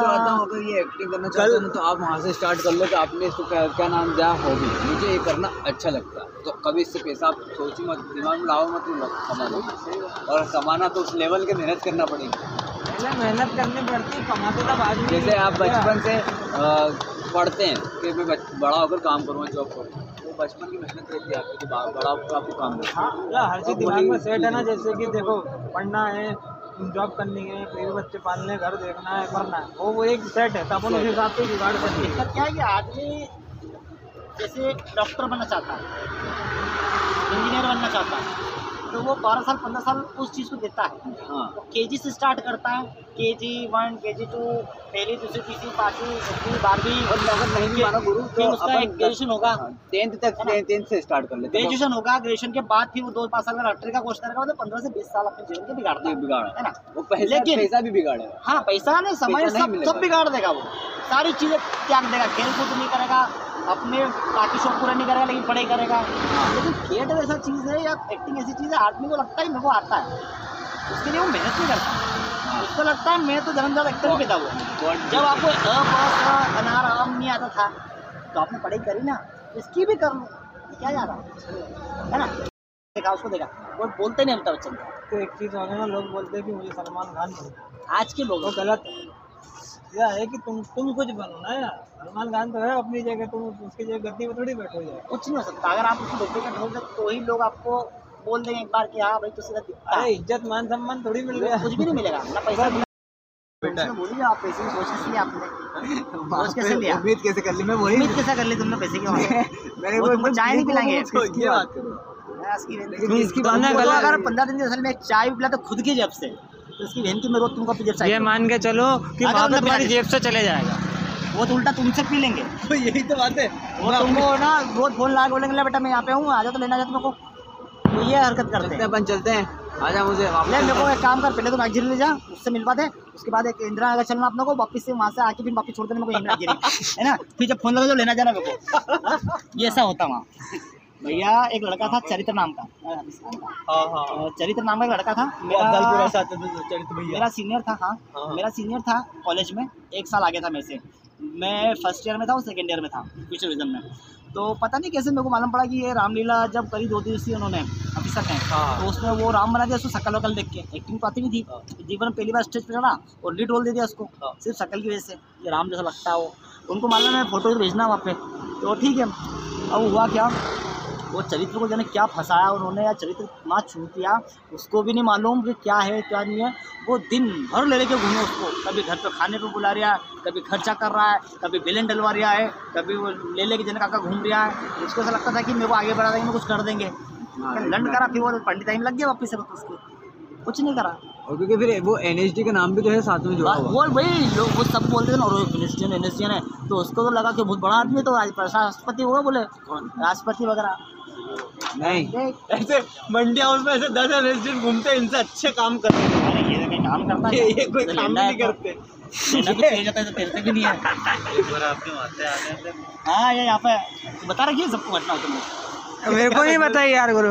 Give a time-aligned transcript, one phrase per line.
[0.00, 2.86] तो आता अगर ये एक्टिंग करना चाहते ना, तो आप वहाँ से स्टार्ट कर लो
[2.86, 6.50] कि आपने इसको क्या क्या नाम दिया हॉबी मुझे ये करना अच्छा लगता है। तो
[6.66, 8.84] कभी इससे पैसा आप सोची मत दिमाग में लाओ मत
[9.28, 9.62] कमा लो
[10.32, 14.62] और कमाना तो उस लेवल के मेहनत करना पड़ेगी। पहले मेहनत करनी पड़ती है कमाते
[14.62, 16.14] तब आदमी जैसे आप बचपन से
[17.34, 18.26] पढ़ते हैं कि मैं
[18.60, 22.34] बड़ा होकर काम करूँगा जॉब करूँगा वो बचपन की मेहनत रहती है आपकी बड़ा होकर
[22.36, 25.36] आपको काम हाँ हर चीज़ दिमाग में सेट है ना जैसे कि देखो
[25.74, 26.34] पढ़ना है
[26.94, 30.56] जॉब करनी है बीवी बच्चे पालने घर देखना है करना है। वो वो एक सेट
[30.56, 33.28] है तब अपन उस हिसाब से जुगाड़ करनी है। क्या है कि आदमी
[34.40, 35.88] जैसे डॉक्टर बनना चाहता है
[37.30, 41.12] इंजीनियर बनना चाहता है तो वो बारह साल पंद्रह साल उस चीज़ को देता है।
[41.28, 42.82] हाँ। के जी से स्टार्ट करता है
[43.16, 44.38] के जी वन के जी टू
[44.92, 47.18] पहली दूसरी तीसरी पाँचवीं छठवीं बारहवीं और
[47.48, 49.54] नहीं भी मानो गुरु फिर उसका एक ग्रेजुएशन होगा।
[49.92, 53.26] टेंथ तक टेंथ से स्टार्ट कर लेते ग्रेजुएशन होगा ग्रेजुएशन के बाद फिर वो दो
[53.26, 55.74] पाँच साल का डॉक्टरी का कोर्स करेगा तो पंद्रह से बीस साल अपने जीवन के
[55.74, 56.72] बिगाड़ता ये है बिगाड़ा। है ना?
[56.96, 60.62] वो लेकिन- पैसा भी बिगाड़ेगा। हाँ पैसा नहीं समय सब सब बिगाड़ देगा वो।
[61.10, 63.20] सारी चीज़ें त्याग देगा। खेल कूद नहीं करेगा
[63.68, 64.04] अपने
[64.36, 66.00] बाकी शौक पूरा नहीं करेगा लेकिन पढ़ाई करेगा।
[66.54, 69.60] लेकिन थिएटर ऐसा चीज़ है या एक्टिंग ऐसी चीज़ है आदमी को लगता है मेरे
[69.60, 70.16] को आता है।
[70.92, 72.08] उसके लिए वो मेहनत नहीं करता।
[72.58, 75.74] उसको लगता है मैं तो जन्मदार एक्टर पैदा हुआ जब आपको अ
[76.60, 77.68] अनार आम नहीं आता था
[78.34, 79.16] तो आपने पढ़ाई करी ना
[79.56, 80.18] इसकी भी कर
[80.80, 82.18] क्या जा रहा है?
[82.18, 82.26] ना?
[82.96, 83.46] देखा उसको देखा।
[83.78, 84.74] वो बोलते नहीं अमिताभ बच्चन।
[85.10, 87.34] तो एक चीज़ और है ना लोग बोलते हैं कि मुझे सलमान खान
[87.98, 89.02] आज के लोग। गलत है।
[89.96, 93.26] यह है कि तुम तुम कुछ बनो ना यार। सलमान खान तो है अपनी जगह
[93.26, 96.40] तुम उसकी जगह गद्दी पे थोड़ी बैठो जाए कुछ नहीं हो सकता। अगर आप उसको
[96.40, 97.80] का ढोल तो ही लोग आपको
[98.24, 101.38] बोल देंगे एक बार कि हाँ भाई तो अरे है। इज़्ज़त मान सम्मान थोड़ी मिल
[101.40, 106.74] गया। कुछ भी नहीं मिलेगा। ना पैसा मिलेगा आप पैसे की सोच कैसे आपने। कैसे
[106.74, 106.94] लिया?
[106.96, 107.62] उम्मीद कैसे कर ली?
[107.62, 109.06] मैं वही उम्मीद कैसे कर ली तुमने पैसे की
[109.82, 110.96] मैंने तुमको चाय नहीं पिलाएँगे।
[111.42, 111.90] ये बात करो।
[112.40, 114.80] मैं इसकी बहन लेकिन की- इसकी तो बात तुमको गलत है। अगर पंद्रह दिन असल
[114.82, 117.40] में एक चाय भी पिला तो खुद की जेब से। तो इसकी बहन की मैं
[117.40, 118.86] रोज तुमको अपनी जेब से ये मान के चलो
[119.18, 119.24] कि
[119.58, 120.78] तुम्हारी जेब से चले जाएगा।
[121.36, 123.48] वो तो उल्टा तुमसे पी लेंगे। तो यही तो बात है।
[123.80, 126.52] वो तुमको ना रोज फ़ोन ला के बोलेंगे बेटा मैं यहाँ पे हूँ आ जाओ
[126.52, 127.29] तो लेना जाओ मेरे को। तो
[127.90, 129.44] ये हरकत करते हैं। अपन चलते हैं।
[129.82, 132.74] आजा मुझे ले मेरे को एक काम कर पहले तो नाइजीरिया ले जा उससे मिलवा
[132.74, 135.52] दे। उसके बाद एक इंदिरा नगर चलना अपने को वापस से वहाँ से आके फिर
[135.52, 136.68] वापस छोड़ देना मेरे को नाइजीरिया
[136.98, 137.16] है ना?
[137.38, 140.24] फिर जब फ़ोन लगा तो लेना जाना मेरे को। ये ऐसा होता वहाँ।
[141.04, 145.24] भैया एक लड़का था चरित्र नाम का। हाँ हाँ। चरित्र नाम का एक लड़का था।
[145.44, 150.08] मेरा तो चरित भैया। मेरा सीनियर था हाँ। हाँ। मेरा सीनियर था कॉलेज में एक
[150.08, 150.78] साल आगे था मेरे से।
[151.40, 153.80] मैं फ़र्स्ट ईयर में था और सेकेंड ईयर में था फ्यूचर विजन में।
[154.34, 157.12] तो पता नहीं कैसे मेरे को मालूम पड़ा कि ये रामलीला जब करी दो दिन
[157.12, 157.60] दिवसीय उन्होंने
[157.98, 160.98] ऑफिसर ने हाँ। तो उसमें वो राम बना दिया उसको सकल वकल देख के एक्टिंग
[161.00, 163.64] तो आती नहीं हाँ। थी जीवन में पहली बार स्टेज पर चढ़ा और लीड रोल
[163.64, 165.14] दे दिया उसको हाँ। सिर्फ़ शकल की वजह से
[165.44, 166.32] ये राम जैसा लगता है वो
[166.70, 168.14] उनको मालूम है फ़ोटो भेजना वहाँ पे
[168.60, 170.30] तो ठीक है अब हुआ क्या
[171.12, 174.18] वो चरित्र को जाने क्या फंसाया उन्होंने या चरित्र इतना छू दिया
[174.54, 176.52] उसको भी नहीं मालूम कि क्या है क्या नहीं है।
[176.88, 179.98] वो दिन भर ले लेके घूमे उसको। कभी घर पे खाने पे बुला रहा है
[180.26, 183.78] कभी खर्चा कर रहा है कभी बिलन डलवा रहा है कभी वो ले लेके जन
[183.78, 186.44] काका घूम रहा है। उसको ऐसा लगता था कि मेरे को आगे बढ़ा देंगे कुछ
[186.46, 186.90] कर देंगे।
[187.68, 189.78] लंड करा फिर वो पंडित टाइम लग गया वापस से उसको।
[190.44, 190.96] कुछ नहीं करा।
[191.28, 194.36] और क्योंकि फिर वो एन का नाम भी तो है साथ में हुआ। वो वही
[194.36, 197.42] लोग वो सब बोलते थे ना और क्रिश्चियन एनएसजियन है तो उसको तो लगा कि
[197.42, 200.76] बहुत बड़ा आदमी है तो राष्ट्रपति होगा बोले। राष्ट्रपति वगैरह।
[201.78, 202.78] नहीं। ऐसे
[203.12, 206.64] मंडी हाउस में ऐसे दस रेजिडेंट घूमते हैं इनसे अच्छे काम करते हैं अरे ये
[206.66, 208.68] कोई काम करता है ये कोई तो काम नहीं तो- करते।
[209.34, 210.70] लेना तो तेज होता है तो तेरे से भी नहीं है।
[213.06, 217.30] हाँ ये यहाँ पे बता रखिए सबको घटना तुमने मेरे को नहीं बताई यार गुरु।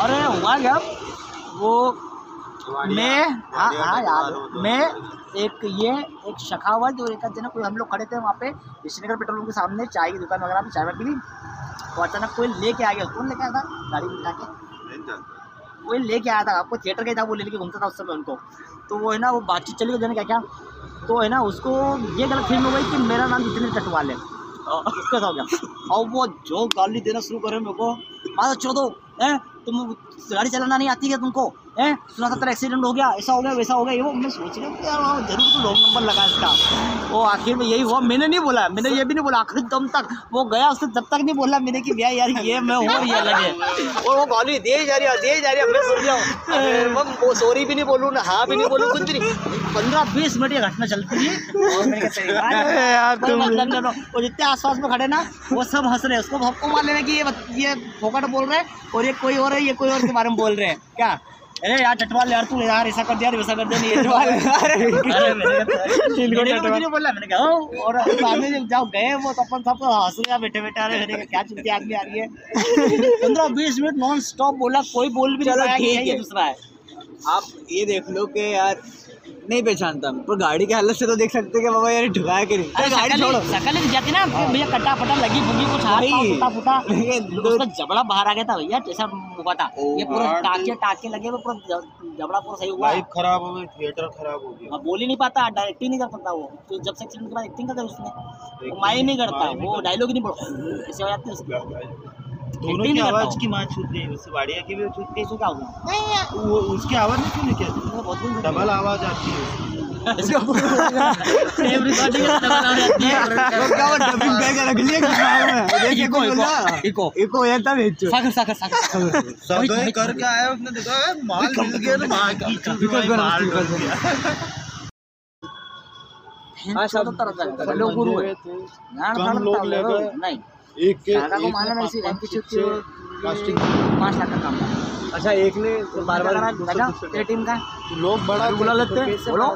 [0.00, 0.10] और
[0.40, 0.74] हुआ क्या?
[1.60, 1.72] वो
[2.70, 4.32] मैं हाँ हाँ यार
[4.62, 4.80] मैं
[5.42, 5.92] एक ये
[6.28, 8.50] एक शखावत और एक जना कोई हम लोग खड़े थे वहाँ पे
[8.84, 11.14] विश्वनगर पेट्रोल पंप के सामने चाय की दुकान वगैरह पे चाय वाय पी ली
[11.94, 13.62] तो अचानक कोई लेके आ गया। कौन लेके आया था?
[13.92, 17.86] गाड़ी बिठा के। कोई लेके आया था। आपको थिएटर गया था वो लेके घूमता था
[17.86, 18.38] उस समय उनको।
[18.88, 20.40] तो वो है ना वो बातचीत चली गई क्या क्या?
[21.08, 21.70] तो है ना उसको
[22.20, 25.94] ये गलत फील हो गई कि मेरा नाम जितने टटवाल है। उसका ऐसा हो गया।
[25.94, 27.92] और वो जो गाली देना शुरू करे मेरे को
[28.38, 28.86] मारो चौदो
[29.22, 29.36] है?
[29.66, 29.92] तुम
[30.32, 31.52] गाड़ी चलाना नहीं आती क्या तुमको?
[31.78, 31.94] है?
[32.16, 34.30] सुना था तेरा एक्सीडेंट हो गया ऐसा हो गया वैसा हो गया ये वो मैं
[34.30, 37.80] सोच रहा हूँ यार हाँ, ज़रूर तो लॉन्ग नंबर लगा इसका। वो आखिर में यही
[37.82, 40.88] हुआ मैंने नहीं बोला मैंने ये भी नहीं बोला आखिर दम तक वो गया उसने
[40.94, 43.52] जब तक नहीं बोला मैंने कि भैया यार ये मैं हूँ ये अलग है।
[44.02, 47.16] और वो गाली दे जा रही है दे जा रही है मैं सुन रहा हूँ
[47.22, 49.32] वो सॉरी भी नहीं बोलूँ ना हाँ भी नहीं बोलूँ कुछ भी नहीं।
[49.74, 51.32] पंद्रह बीस मिनट ये घटना चलती है
[51.70, 52.06] और मैंने
[53.36, 53.86] मतलब।
[54.16, 57.02] और जितने आसपास में खड़े ना वो सब हंस रहे हैं। उसको सबको मालूम है
[57.02, 57.24] कि ये
[57.62, 60.28] ये फोकट बोल रहे हैं और ये कोई और है ये कोई और के बारे
[60.28, 61.18] में बोल रहे हैं। क्या?
[61.60, 64.60] अरे यार टटवाल यार तू यार ऐसा कर दिया वैसा कर दिया नहीं चटवाल टटवाल
[64.64, 65.64] अरे मैंने
[66.52, 67.48] टटवाल। बोला मैंने कहा
[67.84, 70.80] और बाद में जब जाओ गए वो तो अपन सब हंस रहे हैं बैठे बैठे
[70.82, 72.26] अरे मैंने क्या चुनती आदमी आ रही है
[73.22, 76.16] पंद्रह बीस मिनट नॉन स्टॉप बोला कोई बोल भी नहीं रहा पाया कि ये है।
[76.18, 76.56] दूसरा है
[77.28, 77.42] आप
[77.72, 78.82] ये देख लो कि यार
[79.50, 82.44] नहीं पहचानता। पर गाड़ी के हालत से तो देख सकते हैं कि बाबा यार ठुकाया
[82.50, 85.64] कि नहीं गाड़ी छोड़ो। ही- शकल ही दिख जाती ना भैया कटा फटा लगी फुगी
[85.72, 86.76] कुछ हाथ पाँव वही। फूटा फूटा
[87.50, 89.04] उसका जबड़ा बाहर आ गया था भैया जैसा
[89.38, 89.68] हुआ था।
[89.98, 91.80] ये पूरा हाँ, टाके टाके लगे हुए पूरा
[92.20, 95.00] जबड़ा पूरा सही हुआ। है लाइफ खराब हो गई थिएटर खराब हो गया। अब बोल
[95.00, 97.44] ही नहीं पाता डायरेक्ट ही नहीं कर पाता वो। तो जब से एक्सीडेंट के बाद
[97.44, 101.08] एक्टिंग करता है उसने वो माई नहीं करता वो डायलॉग ही नहीं बोलता ऐसे हो
[101.08, 102.19] जाते है उसकी।
[102.56, 105.82] दोनों की आवाज़ की माँ छूट गई उससे वाड़िया की भी छूट गई क्या होगा
[106.34, 107.54] वो उसकी आवाज़ नहीं क्यों?
[107.54, 107.68] क्या
[108.42, 110.52] डबल आवाज़ आती है हो।
[116.60, 116.80] है।
[117.34, 118.76] हो जाता बेचो। सागर सागर सागर।
[119.48, 122.06] सब करके आया उसने देखा "ए, माल मिल गया तो।
[129.00, 129.56] हाँ लोग।
[130.16, 130.38] नहीं।
[130.78, 131.18] एक के एक
[133.22, 133.58] कास्टिंग
[134.00, 134.54] पाँच लाख का काम
[135.14, 136.34] अच्छा एक ने तो बार बार
[137.28, 137.54] टीम का?
[137.98, 139.46] लोग बड़ा बुला लेते तो हैं बोलो।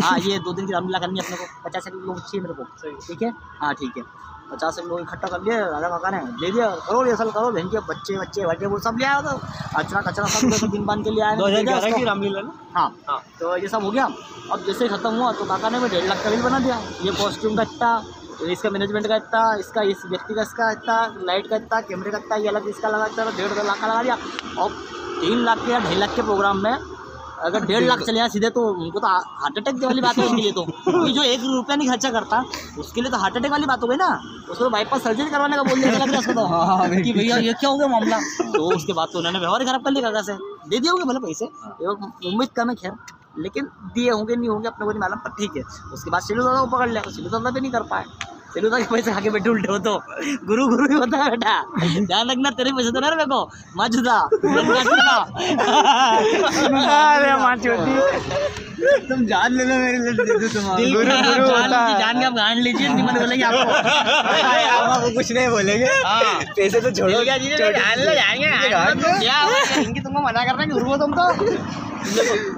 [0.06, 2.64] हाँ ये दो दिन की रामलीला करनी है अपने को। पचास लोग चाहिए मेरे को।
[3.06, 3.32] ठीक है?
[3.60, 4.02] हाँ ठीक है।
[4.52, 7.78] पचास लोग इकट्ठा कर लिए राजा काका ने ले दिया करो ये सब करो के
[7.90, 9.36] बच्चे बच्चे बच्चे वो सब ले आया तो
[9.78, 12.40] अचरा कचरा सब दिन बाँध के लिए आया दो हज़ार। की रामलीला
[12.74, 14.04] हाँ। हाँ। तो ये सब हो गया।
[14.52, 16.80] अब जैसे ही खत्म हुआ तो काका ने भी डेढ़ लाख का बिल बना दिया।
[17.02, 17.64] ये कॉस्ट्यूम का
[18.46, 22.18] इसका मैनेजमेंट का इतना इसका इस व्यक्ति का इसका इतना लाइट का इतना कैमरे का
[22.18, 24.16] इतना ये अलग इसका लगा इतना डेढ़ दो लाख का लगा दिया।
[24.58, 24.70] और
[25.20, 26.72] तीन लाख के या ढाई लाख के प्रोग्राम में
[27.40, 30.42] अगर डेढ़ लाख चले जाए सीधे तो उनको तो हार्ट अटैक वाली बात है उनके
[30.42, 32.42] लिए तो। क्योंकि जो एक रुपया नहीं खर्चा करता
[32.78, 34.08] उसके लिए तो हार्ट अटैक वाली बात हो गई ना।
[34.50, 37.12] उसको तो बाईपास सर्जरी करवाने का बोल दिया लग रहा है उसको हाँ, तो कि
[37.12, 38.18] भैया ये क्या हो गया मामला?
[38.52, 40.32] तो उसके बाद तो उन्होंने व्यवहार खराब कर लिया काका से।
[40.68, 41.46] दे दिए होंगे भले पैसे।
[42.28, 42.92] उम्मीद कम है खैर
[43.38, 43.64] लेकिन
[43.94, 45.62] दिए होंगे नहीं होंगे अपने को नहीं मालूम पर ठीक है।
[45.92, 48.04] उसके बाद सिलू दादा को पकड़ लिया सिलू दादा भी नहीं कर पाए।
[48.54, 49.94] सिलू दादा के पैसे खा के बैठे उल्टे हो तो।
[50.46, 51.54] गुरु गुरु ही होता है बेटा।
[52.06, 53.40] ध्यान रखना तेरे पैसे तो ना मेरे को।
[53.76, 54.18] माँ जुदा
[57.00, 57.56] अरे माँ
[59.08, 60.62] तुम जान ले लो मेरे लिए दे दो तुम
[60.92, 64.90] गुरु गुरु जान की है। जान के आप गांड लीजिए नहीं मैंने बोलेंगे आपको। हम
[64.90, 65.88] आपको कुछ नहीं बोलेंगे।
[66.56, 69.38] पैसे तो छोड़ो। दिल का चीज़ है, जान लो जाएँगे गांड क्या
[69.82, 71.24] इनकी तुमको मना कर रहे हैं गुरु हो तुम तो।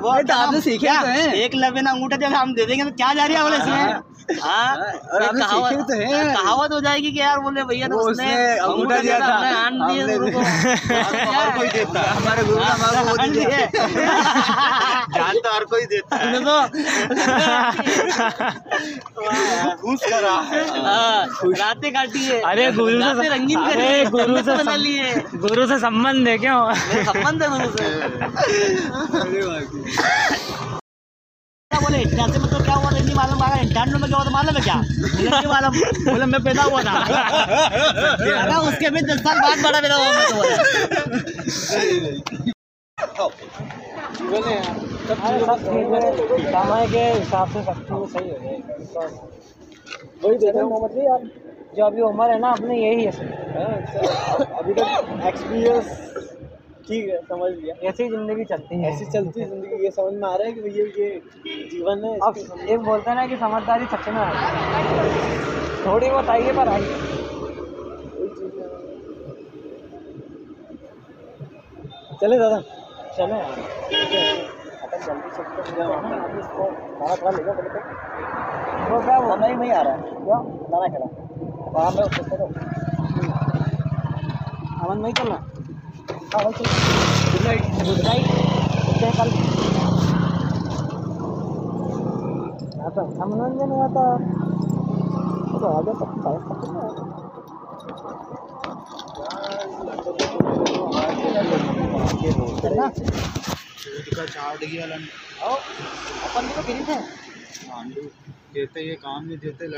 [0.02, 1.00] वो तो आपने सीखे क्या?
[1.00, 3.42] तो हैं। एक लबे ना अंगूठा जब हम दे देंगे तो क्या जा रही है
[3.42, 4.12] बोले इसमें?
[4.40, 4.76] हाँ?
[5.12, 8.99] और आपने कहावत तो हैं। कहावत हो जाएगी कि यार बोले भैया तो उसने अंगूठा
[8.99, 10.38] दिया था। हमने को।
[11.38, 13.49] और कोई देता। हमारे गुरु ने हमारे वो दिया।
[15.19, 16.61] जान तो हर कोई देता है। तो
[19.76, 24.37] घूस करा है। हाँ, रातें काटी है। अरे गुरु से रंगीन करी अरे है, गुरु
[24.37, 26.67] से बना सम- ली है। गुरु से संबंध है क्यों?
[26.67, 27.85] मेरा संबंध है गुरु से।
[31.72, 32.88] क्या बोले इक्यासी में तो क्या हुआ?
[32.90, 33.84] क्या
[34.52, 34.74] तो क्या?
[35.14, 35.74] नहीं मालूम।
[38.42, 40.10] अरे उसके भी दस साल बाद बड़ा हुआ
[46.52, 47.78] समय के हिसाब से सब
[48.12, 48.36] सही हो
[50.84, 51.30] मतलब
[51.76, 53.12] जो अभी उम्र है। ना अपने यही है
[54.58, 54.90] अभी तक
[55.26, 55.86] एक्सपीरियंस
[56.88, 60.34] ठीक है समझ लिया। ऐसी ज़िंदगी चलती है। ऐसी चलती ज़िंदगी ये समझ में आ
[60.34, 61.08] रहा है कि भैया ये
[61.73, 62.34] जीवन है अब
[62.69, 64.32] एक बोलते हैं ना कि समझदारी सच में है।
[65.87, 66.84] थोड़ी बहुत आई है पर आई।
[72.20, 72.58] चले दादा।
[73.17, 76.17] चले। है जल्दी हैं खाना
[78.83, 80.40] तो वो क्या वो नहीं नहीं आ रहा है। क्यों?
[80.73, 81.09] लाना खड़ा।
[81.75, 82.00] वहाँ पे
[84.85, 85.37] अमन नहीं चलना
[86.32, 88.28] हाँ गुड नाइट गुड नाइट
[89.16, 89.30] कल
[93.24, 94.04] मनोरंजन नहीं आता
[95.52, 95.70] तो
[104.16, 105.04] का चाट गया लन
[106.22, 106.98] अपन भी तो गिरी थे
[108.54, 109.68] देते ये काम नहीं देते